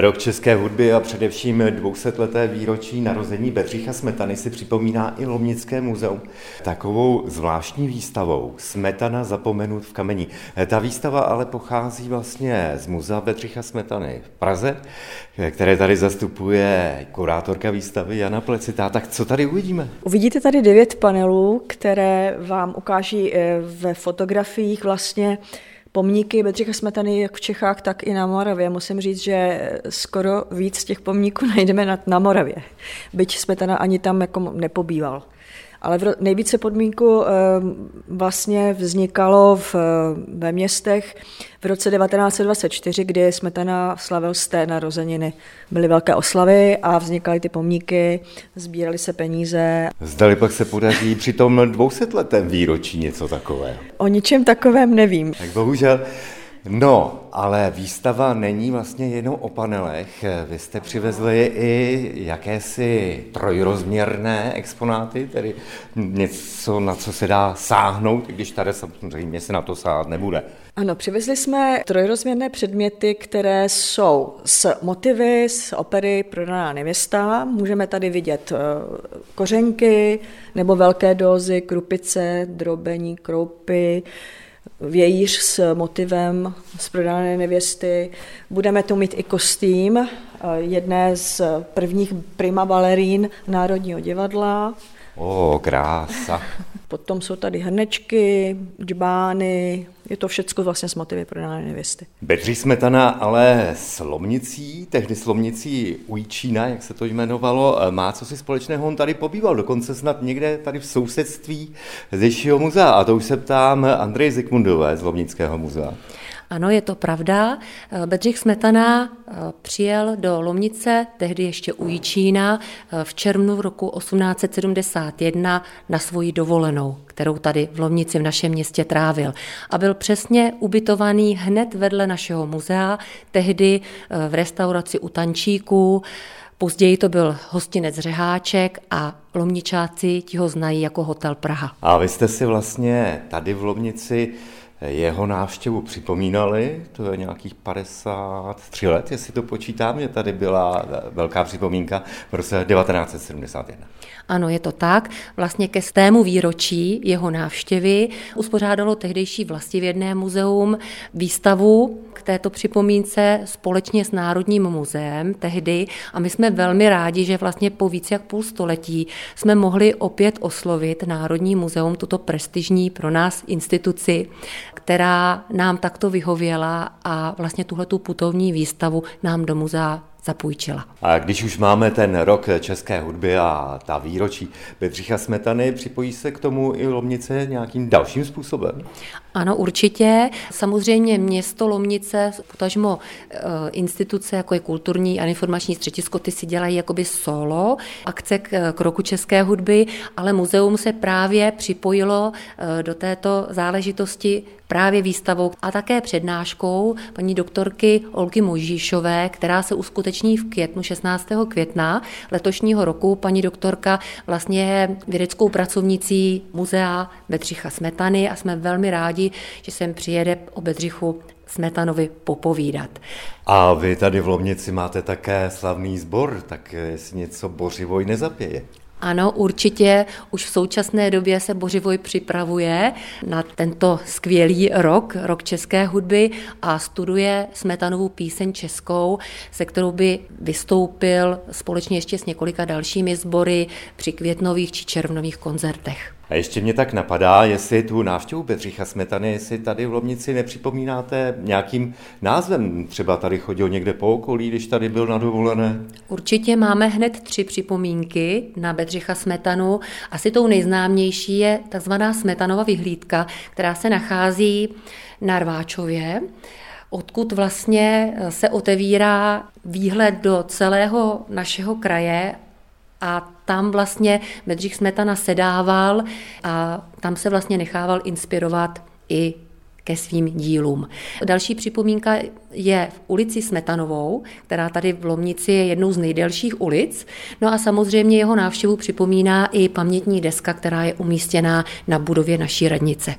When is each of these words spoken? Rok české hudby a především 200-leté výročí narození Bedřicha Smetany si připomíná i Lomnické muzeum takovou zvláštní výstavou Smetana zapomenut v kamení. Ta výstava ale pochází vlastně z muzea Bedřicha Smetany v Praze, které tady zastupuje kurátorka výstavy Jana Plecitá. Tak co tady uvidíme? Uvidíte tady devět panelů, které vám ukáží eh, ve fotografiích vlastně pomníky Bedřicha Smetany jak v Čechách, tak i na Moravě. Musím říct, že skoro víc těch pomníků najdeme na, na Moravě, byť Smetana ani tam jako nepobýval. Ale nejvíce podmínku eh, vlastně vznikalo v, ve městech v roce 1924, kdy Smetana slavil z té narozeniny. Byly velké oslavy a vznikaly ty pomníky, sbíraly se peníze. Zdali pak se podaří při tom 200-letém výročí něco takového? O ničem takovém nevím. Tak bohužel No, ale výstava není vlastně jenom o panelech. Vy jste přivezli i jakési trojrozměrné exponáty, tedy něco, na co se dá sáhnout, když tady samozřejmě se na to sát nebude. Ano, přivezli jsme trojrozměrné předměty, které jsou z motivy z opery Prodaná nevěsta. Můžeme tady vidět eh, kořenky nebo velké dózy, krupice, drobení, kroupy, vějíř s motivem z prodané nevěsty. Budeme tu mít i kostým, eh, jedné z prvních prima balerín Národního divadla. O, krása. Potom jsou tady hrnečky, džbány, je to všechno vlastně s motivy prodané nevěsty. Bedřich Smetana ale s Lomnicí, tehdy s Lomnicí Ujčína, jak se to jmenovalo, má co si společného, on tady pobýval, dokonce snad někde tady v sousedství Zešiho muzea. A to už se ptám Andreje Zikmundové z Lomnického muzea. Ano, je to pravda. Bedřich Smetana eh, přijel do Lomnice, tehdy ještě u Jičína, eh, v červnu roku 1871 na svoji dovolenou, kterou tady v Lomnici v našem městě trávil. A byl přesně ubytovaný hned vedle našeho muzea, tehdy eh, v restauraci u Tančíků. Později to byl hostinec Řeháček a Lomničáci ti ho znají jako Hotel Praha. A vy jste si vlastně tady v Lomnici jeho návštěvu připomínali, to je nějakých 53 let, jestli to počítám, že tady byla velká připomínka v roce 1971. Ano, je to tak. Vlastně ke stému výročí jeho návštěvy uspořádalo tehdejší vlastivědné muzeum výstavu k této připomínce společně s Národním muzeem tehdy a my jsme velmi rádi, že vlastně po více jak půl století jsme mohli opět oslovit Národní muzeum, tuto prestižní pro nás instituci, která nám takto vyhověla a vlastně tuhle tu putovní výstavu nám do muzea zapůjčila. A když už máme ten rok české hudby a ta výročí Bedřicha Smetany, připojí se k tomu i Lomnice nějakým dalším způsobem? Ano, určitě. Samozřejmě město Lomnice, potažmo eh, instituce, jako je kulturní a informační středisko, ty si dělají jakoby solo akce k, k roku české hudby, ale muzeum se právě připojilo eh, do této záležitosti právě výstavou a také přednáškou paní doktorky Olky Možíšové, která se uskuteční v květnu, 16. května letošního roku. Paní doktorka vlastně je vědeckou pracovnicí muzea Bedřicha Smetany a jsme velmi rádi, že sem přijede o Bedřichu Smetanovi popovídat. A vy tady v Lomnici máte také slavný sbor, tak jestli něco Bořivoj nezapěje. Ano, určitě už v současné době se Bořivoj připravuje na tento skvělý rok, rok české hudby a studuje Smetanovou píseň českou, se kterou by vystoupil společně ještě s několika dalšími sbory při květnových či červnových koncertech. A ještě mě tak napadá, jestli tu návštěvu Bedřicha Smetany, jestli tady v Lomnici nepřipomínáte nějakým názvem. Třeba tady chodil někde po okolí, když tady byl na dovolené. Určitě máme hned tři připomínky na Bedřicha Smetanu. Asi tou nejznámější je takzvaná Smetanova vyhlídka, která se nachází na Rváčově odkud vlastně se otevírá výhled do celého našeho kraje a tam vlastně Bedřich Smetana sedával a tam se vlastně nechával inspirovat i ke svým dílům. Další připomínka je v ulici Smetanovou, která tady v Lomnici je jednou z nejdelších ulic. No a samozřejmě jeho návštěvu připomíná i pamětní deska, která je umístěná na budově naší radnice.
Rok 0.00 0.18
české 0.18 0.54
hudby 0.54 0.92
a 0.92 1.00
především 1.00 1.60
200-leté 1.60 2.46
výročí 2.46 3.00
narození 3.00 3.50
Bedřicha 3.50 3.92
Smetany 3.92 4.36
si 4.36 4.50
připomíná 4.50 5.14
i 5.18 5.26
Lomnické 5.26 5.80
muzeum 5.80 6.20
takovou 6.62 7.24
zvláštní 7.26 7.86
výstavou 7.86 8.54
Smetana 8.56 9.24
zapomenut 9.24 9.84
v 9.84 9.92
kamení. 9.92 10.28
Ta 10.66 10.78
výstava 10.78 11.20
ale 11.20 11.46
pochází 11.46 12.08
vlastně 12.08 12.72
z 12.76 12.86
muzea 12.86 13.20
Bedřicha 13.20 13.62
Smetany 13.62 14.22
v 14.24 14.38
Praze, 14.38 14.76
které 15.50 15.76
tady 15.76 15.96
zastupuje 15.96 17.06
kurátorka 17.12 17.70
výstavy 17.70 18.18
Jana 18.18 18.40
Plecitá. 18.40 18.88
Tak 18.88 19.08
co 19.08 19.24
tady 19.24 19.46
uvidíme? 19.46 19.88
Uvidíte 20.02 20.40
tady 20.40 20.62
devět 20.62 20.94
panelů, 20.94 21.62
které 21.66 22.36
vám 22.38 22.74
ukáží 22.76 23.34
eh, 23.34 23.60
ve 23.60 23.94
fotografiích 23.94 24.84
vlastně 24.84 25.38
pomníky 25.96 26.42
Bedřicha 26.42 26.72
Smetany 26.72 27.20
jak 27.20 27.34
v 27.34 27.40
Čechách, 27.40 27.80
tak 27.80 28.02
i 28.02 28.14
na 28.14 28.26
Moravě. 28.26 28.70
Musím 28.70 29.00
říct, 29.00 29.22
že 29.22 29.70
skoro 29.88 30.44
víc 30.50 30.84
těch 30.84 31.00
pomníků 31.00 31.46
najdeme 31.56 31.86
na, 31.86 31.98
na 32.06 32.18
Moravě, 32.18 32.54
byť 33.12 33.38
Smetana 33.38 33.76
ani 33.76 33.98
tam 33.98 34.20
jako 34.20 34.40
nepobýval. 34.40 35.22
Ale 35.82 35.98
nejvíce 36.20 36.58
podmínku 36.58 37.22
eh, 37.22 37.30
vlastně 38.08 38.76
vznikalo 38.78 39.56
v, 39.56 39.74
ve 40.28 40.52
městech 40.52 41.16
v 41.62 41.66
roce 41.66 41.90
1924, 41.90 43.04
kdy 43.04 43.32
Smetana 43.32 43.96
slavil 43.96 44.34
z 44.34 44.48
té 44.48 44.66
narozeniny. 44.66 45.32
Byly 45.70 45.88
velké 45.88 46.14
oslavy 46.14 46.76
a 46.76 46.98
vznikaly 46.98 47.40
ty 47.40 47.48
pomníky, 47.48 48.20
sbíraly 48.56 48.98
se 48.98 49.12
peníze. 49.12 49.88
Zdali 50.00 50.36
pak 50.36 50.52
se 50.52 50.64
podaří 50.64 51.14
při 51.14 51.32
tom 51.32 51.58
200-letém 51.58 52.48
výročí 52.48 52.98
něco 52.98 53.28
takového? 53.28 53.76
O 53.96 54.06
ničem 54.06 54.44
takovém 54.44 54.94
nevím. 54.94 55.32
Tak 55.32 55.48
bohužel 55.48 56.00
No, 56.68 57.20
ale 57.32 57.72
výstava 57.76 58.34
není 58.34 58.70
vlastně 58.70 59.08
jenom 59.08 59.36
o 59.40 59.48
panelech. 59.48 60.24
Vy 60.48 60.58
jste 60.58 60.80
přivezli 60.80 61.52
i 61.54 62.12
jakési 62.14 63.24
trojrozměrné 63.32 64.52
exponáty, 64.54 65.28
tedy 65.32 65.54
něco, 65.96 66.80
na 66.80 66.94
co 66.94 67.12
se 67.12 67.26
dá 67.26 67.54
sáhnout, 67.54 68.26
když 68.26 68.50
tady 68.50 68.72
samozřejmě 68.72 69.40
se 69.40 69.52
na 69.52 69.62
to 69.62 69.76
sát 69.76 70.08
nebude. 70.08 70.42
Ano, 70.76 70.94
přivezli 70.94 71.36
jsme 71.36 71.82
trojrozměrné 71.86 72.50
předměty, 72.50 73.14
které 73.14 73.68
jsou 73.68 74.34
z 74.44 74.66
motivy 74.82 75.48
z 75.48 75.72
opery 75.72 76.22
Prodaná 76.22 76.72
nevěsta. 76.72 77.44
Můžeme 77.44 77.86
tady 77.86 78.10
vidět 78.10 78.52
eh, 78.52 78.56
kořenky 79.34 80.18
nebo 80.54 80.76
velké 80.76 81.14
dózy, 81.14 81.60
krupice, 81.60 82.46
drobení, 82.50 83.16
kroupy, 83.16 84.02
vějíř 84.80 85.30
s 85.38 85.74
motivem 85.74 86.54
z 86.78 86.88
prodané 86.88 87.36
nevěsty. 87.36 88.10
Budeme 88.50 88.82
tu 88.82 88.96
mít 88.96 89.14
i 89.16 89.22
kostým, 89.22 89.96
eh, 89.96 90.08
jedné 90.58 91.16
z 91.16 91.40
prvních 91.74 92.12
prima 92.36 92.64
balerín 92.64 93.30
Národního 93.48 94.00
divadla. 94.00 94.74
O, 95.16 95.60
krása. 95.62 96.42
Potom 96.88 97.20
jsou 97.20 97.36
tady 97.36 97.58
hrnečky, 97.58 98.56
džbány, 98.84 99.86
je 100.10 100.16
to 100.16 100.28
všechno 100.28 100.64
vlastně 100.64 100.88
s 100.88 100.94
motivy 100.94 101.24
prodané 101.24 101.64
nevěsty. 101.64 102.06
Bedřich 102.22 102.58
Smetana 102.58 103.08
ale 103.08 103.70
s 103.76 104.00
Lomnicí, 104.00 104.86
tehdy 104.90 105.14
s 105.14 105.26
Lomnicí 105.26 105.96
Ujčína, 106.06 106.66
jak 106.66 106.82
se 106.82 106.94
to 106.94 107.04
jmenovalo, 107.04 107.78
má 107.90 108.12
co 108.12 108.24
si 108.24 108.36
společného, 108.36 108.86
on 108.86 108.96
tady 108.96 109.14
pobýval, 109.14 109.56
dokonce 109.56 109.94
snad 109.94 110.22
někde 110.22 110.58
tady 110.58 110.80
v 110.80 110.86
sousedství 110.86 111.74
Zešiho 112.12 112.58
muzea. 112.58 112.90
A 112.90 113.04
to 113.04 113.16
už 113.16 113.24
se 113.24 113.36
ptám 113.36 113.84
Andreje 113.84 114.32
Zikmundové 114.32 114.96
z 114.96 115.02
Lomnického 115.02 115.58
muzea. 115.58 115.94
Ano, 116.50 116.70
je 116.70 116.80
to 116.80 116.94
pravda. 116.94 117.58
Bedřich 118.06 118.38
Smetana 118.38 119.04
eh, 119.28 119.34
přijel 119.62 120.16
do 120.16 120.40
Lomnice, 120.40 121.06
tehdy 121.16 121.42
ještě 121.42 121.72
u 121.72 121.88
Jičína, 121.88 122.60
eh, 122.92 123.04
v 123.04 123.14
červnu 123.14 123.62
roku 123.62 123.92
1871 123.98 125.62
na 125.88 125.98
svoji 125.98 126.32
dovolenou, 126.32 126.96
kterou 127.16 127.38
tady 127.38 127.68
v 127.72 127.80
Lomnici 127.80 128.18
v 128.18 128.22
našem 128.22 128.52
městě 128.52 128.84
trávil. 128.84 129.34
A 129.70 129.78
byl 129.78 129.94
přesně 129.94 130.52
ubytovaný 130.60 131.36
hned 131.36 131.74
vedle 131.74 132.06
našeho 132.06 132.46
muzea, 132.46 132.98
tehdy 133.30 133.80
eh, 133.80 134.28
v 134.28 134.34
restauraci 134.34 134.98
u 134.98 135.08
Tančíků. 135.08 136.02
Později 136.58 136.96
to 136.96 137.08
byl 137.08 137.36
hostinec 137.50 137.98
Řeháček 137.98 138.78
a 138.90 139.16
Lomničáci 139.34 140.22
ti 140.22 140.36
ho 140.36 140.48
znají 140.48 140.80
jako 140.80 141.04
Hotel 141.04 141.34
Praha. 141.34 141.72
A 141.82 141.98
vy 141.98 142.08
jste 142.08 142.28
si 142.28 142.46
vlastně 142.46 143.22
tady 143.28 143.54
v 143.54 143.64
Lomnici 143.64 144.34
jeho 144.80 145.26
návštěvu 145.26 145.82
připomínali, 145.82 146.82
to 146.92 147.12
je 147.12 147.16
nějakých 147.16 147.54
53 147.54 148.88
let, 148.88 149.10
jestli 149.10 149.32
to 149.32 149.42
počítám, 149.42 150.00
že 150.00 150.08
tady 150.08 150.32
byla 150.32 150.86
velká 151.10 151.44
připomínka 151.44 152.02
v 152.30 152.34
roce 152.34 152.64
1971. 152.68 153.86
Ano, 154.28 154.48
je 154.48 154.58
to 154.58 154.72
tak. 154.72 155.10
Vlastně 155.36 155.68
ke 155.68 155.82
stému 155.82 156.24
výročí 156.24 157.00
jeho 157.04 157.30
návštěvy 157.30 158.08
uspořádalo 158.34 158.96
tehdejší 158.96 159.44
vlastivědné 159.44 160.14
muzeum 160.14 160.78
výstavu 161.14 162.02
k 162.12 162.22
této 162.22 162.50
připomínce 162.50 163.40
společně 163.44 164.04
s 164.04 164.12
Národním 164.12 164.62
muzeem 164.62 165.34
tehdy 165.34 165.86
a 166.12 166.20
my 166.20 166.30
jsme 166.30 166.50
velmi 166.50 166.88
rádi, 166.88 167.24
že 167.24 167.36
vlastně 167.36 167.70
po 167.70 167.88
více 167.88 168.14
jak 168.14 168.22
půl 168.22 168.42
století 168.42 169.06
jsme 169.34 169.54
mohli 169.54 169.94
opět 169.94 170.38
oslovit 170.40 171.02
Národní 171.02 171.56
muzeum, 171.56 171.94
tuto 171.94 172.18
prestižní 172.18 172.90
pro 172.90 173.10
nás 173.10 173.44
instituci, 173.46 174.28
která 174.74 175.44
nám 175.52 175.76
takto 175.76 176.10
vyhověla 176.10 176.90
a 177.04 177.34
vlastně 177.38 177.64
tuhle 177.64 177.86
tu 177.86 177.98
putovní 177.98 178.52
výstavu 178.52 179.02
nám 179.22 179.44
do 179.44 179.54
muzea 179.54 180.02
zapůjčila. 180.26 180.84
A 181.02 181.18
když 181.18 181.42
už 181.42 181.58
máme 181.58 181.90
ten 181.90 182.18
rok 182.18 182.48
české 182.60 183.00
hudby 183.00 183.38
a 183.38 183.78
ta 183.84 183.98
výročí 183.98 184.48
Bedřicha 184.80 185.18
Smetany, 185.18 185.72
připojí 185.72 186.12
se 186.12 186.30
k 186.30 186.38
tomu 186.38 186.72
i 186.76 186.86
Lomnice 186.86 187.46
nějakým 187.50 187.90
dalším 187.90 188.24
způsobem? 188.24 188.82
Ano, 189.34 189.56
určitě. 189.56 190.30
Samozřejmě 190.50 191.18
město 191.18 191.68
Lomnice, 191.68 192.32
potažmo 192.50 192.98
eh, 193.30 193.38
instituce, 193.72 194.36
jako 194.36 194.54
je 194.54 194.60
kulturní 194.60 195.20
a 195.20 195.24
informační 195.24 195.74
středisko, 195.74 196.18
ty 196.18 196.30
si 196.30 196.46
dělají 196.46 196.76
jakoby 196.76 197.04
solo 197.04 197.76
akce 198.04 198.38
k, 198.38 198.72
k 198.72 198.80
roku 198.80 199.02
české 199.02 199.42
hudby, 199.42 199.86
ale 200.16 200.32
muzeum 200.32 200.76
se 200.76 200.92
právě 200.92 201.52
připojilo 201.52 202.32
eh, 202.58 202.82
do 202.82 202.94
této 202.94 203.46
záležitosti 203.50 204.42
právě 204.68 205.02
výstavou 205.02 205.50
a 205.62 205.70
také 205.70 206.00
přednáškou 206.00 206.94
paní 207.12 207.34
doktorky 207.34 208.00
Olky 208.12 208.40
Možíšové, 208.40 209.28
která 209.28 209.62
se 209.62 209.74
uskuteční 209.74 210.36
v 210.36 210.50
květnu, 210.50 210.82
16. 210.82 211.28
května 211.48 212.02
letošního 212.32 212.84
roku. 212.84 213.16
Paní 213.16 213.42
doktorka 213.42 213.98
vlastně 214.26 214.64
je 214.64 214.96
vědeckou 215.08 215.48
pracovnicí 215.48 216.42
muzea 216.52 217.10
Bedřicha 217.28 217.70
Smetany 217.70 218.30
a 218.30 218.36
jsme 218.36 218.56
velmi 218.56 218.90
rádi, 218.90 219.30
že 219.62 219.72
sem 219.72 219.94
přijede 219.94 220.38
o 220.52 220.60
Bedřichu 220.60 221.20
Smetanovi 221.46 222.10
popovídat. 222.24 222.98
A 223.46 223.74
vy 223.74 223.96
tady 223.96 224.20
v 224.20 224.28
Lomnici 224.28 224.72
máte 224.72 225.02
také 225.02 225.50
slavný 225.50 225.98
sbor, 225.98 226.42
tak 226.46 226.72
jestli 226.72 227.18
něco 227.18 227.48
Bořivoj 227.48 228.04
nezapěje. 228.04 228.62
Ano, 229.06 229.30
určitě 229.30 230.06
už 230.30 230.44
v 230.44 230.50
současné 230.50 231.10
době 231.10 231.40
se 231.40 231.54
Bořivoj 231.54 231.98
připravuje 231.98 232.92
na 233.26 233.42
tento 233.42 234.00
skvělý 234.06 234.70
rok, 234.74 235.16
rok 235.22 235.42
české 235.42 235.86
hudby 235.86 236.30
a 236.62 236.78
studuje 236.78 237.46
Smetanovou 237.52 238.08
píseň 238.08 238.52
českou, 238.52 239.18
se 239.50 239.64
kterou 239.64 239.92
by 239.92 240.18
vystoupil 240.40 241.38
společně 241.50 241.96
ještě 241.96 242.18
s 242.18 242.26
několika 242.26 242.64
dalšími 242.64 243.16
sbory 243.16 243.66
při 243.96 244.12
květnových 244.12 244.72
či 244.72 244.84
červnových 244.84 245.36
koncertech. 245.36 246.15
A 246.30 246.34
ještě 246.34 246.60
mě 246.60 246.74
tak 246.74 246.92
napadá, 246.92 247.44
jestli 247.44 247.82
tu 247.82 248.02
návštěvu 248.02 248.42
Bedřicha 248.42 248.84
Smetany, 248.84 249.32
jestli 249.32 249.58
tady 249.58 249.86
v 249.86 249.92
Lomnici 249.92 250.34
nepřipomínáte 250.34 251.34
nějakým 251.38 251.94
názvem. 252.22 252.86
Třeba 252.86 253.16
tady 253.16 253.38
chodil 253.38 253.68
někde 253.68 253.92
po 253.92 254.14
okolí, 254.14 254.48
když 254.48 254.66
tady 254.66 254.88
byl 254.88 255.06
na 255.06 255.18
dovolené. 255.18 255.80
Určitě 256.08 256.56
máme 256.56 256.86
hned 256.86 257.20
tři 257.20 257.44
připomínky 257.44 258.44
na 258.56 258.72
Bedřicha 258.72 259.14
Smetanu. 259.14 259.80
Asi 260.10 260.30
tou 260.30 260.46
nejznámější 260.46 261.38
je 261.38 261.60
takzvaná 261.68 262.12
Smetanova 262.14 262.62
vyhlídka, 262.62 263.26
která 263.50 263.74
se 263.74 263.90
nachází 263.90 264.68
na 265.20 265.38
Rváčově 265.38 266.20
odkud 266.90 267.32
vlastně 267.32 268.16
se 268.28 268.48
otevírá 268.48 269.48
výhled 269.64 270.14
do 270.14 270.44
celého 270.48 271.26
našeho 271.28 271.74
kraje 271.74 272.34
a 273.00 273.35
tam 273.46 273.70
vlastně 273.70 274.20
Bedřich 274.46 274.74
Smetana 274.74 275.16
sedával 275.16 276.02
a 276.44 276.86
tam 277.00 277.16
se 277.16 277.30
vlastně 277.30 277.58
nechával 277.58 278.00
inspirovat 278.04 278.82
i 279.08 279.34
ke 279.84 279.96
svým 279.96 280.26
dílům. 280.26 280.88
Další 281.24 281.54
připomínka 281.54 282.16
je 282.50 282.88
v 282.92 283.00
ulici 283.06 283.42
Smetanovou, 283.42 284.22
která 284.46 284.68
tady 284.68 284.92
v 284.92 285.04
Lomnici 285.04 285.52
je 285.52 285.64
jednou 285.66 285.92
z 285.92 285.98
nejdelších 285.98 286.60
ulic. 286.60 287.06
No 287.40 287.52
a 287.52 287.58
samozřejmě 287.58 288.18
jeho 288.18 288.36
návštěvu 288.36 288.76
připomíná 288.76 289.46
i 289.46 289.68
pamětní 289.68 290.20
deska, 290.20 290.52
která 290.52 290.84
je 290.84 290.94
umístěná 290.94 291.64
na 291.88 291.98
budově 291.98 292.38
naší 292.38 292.68
radnice. 292.68 293.14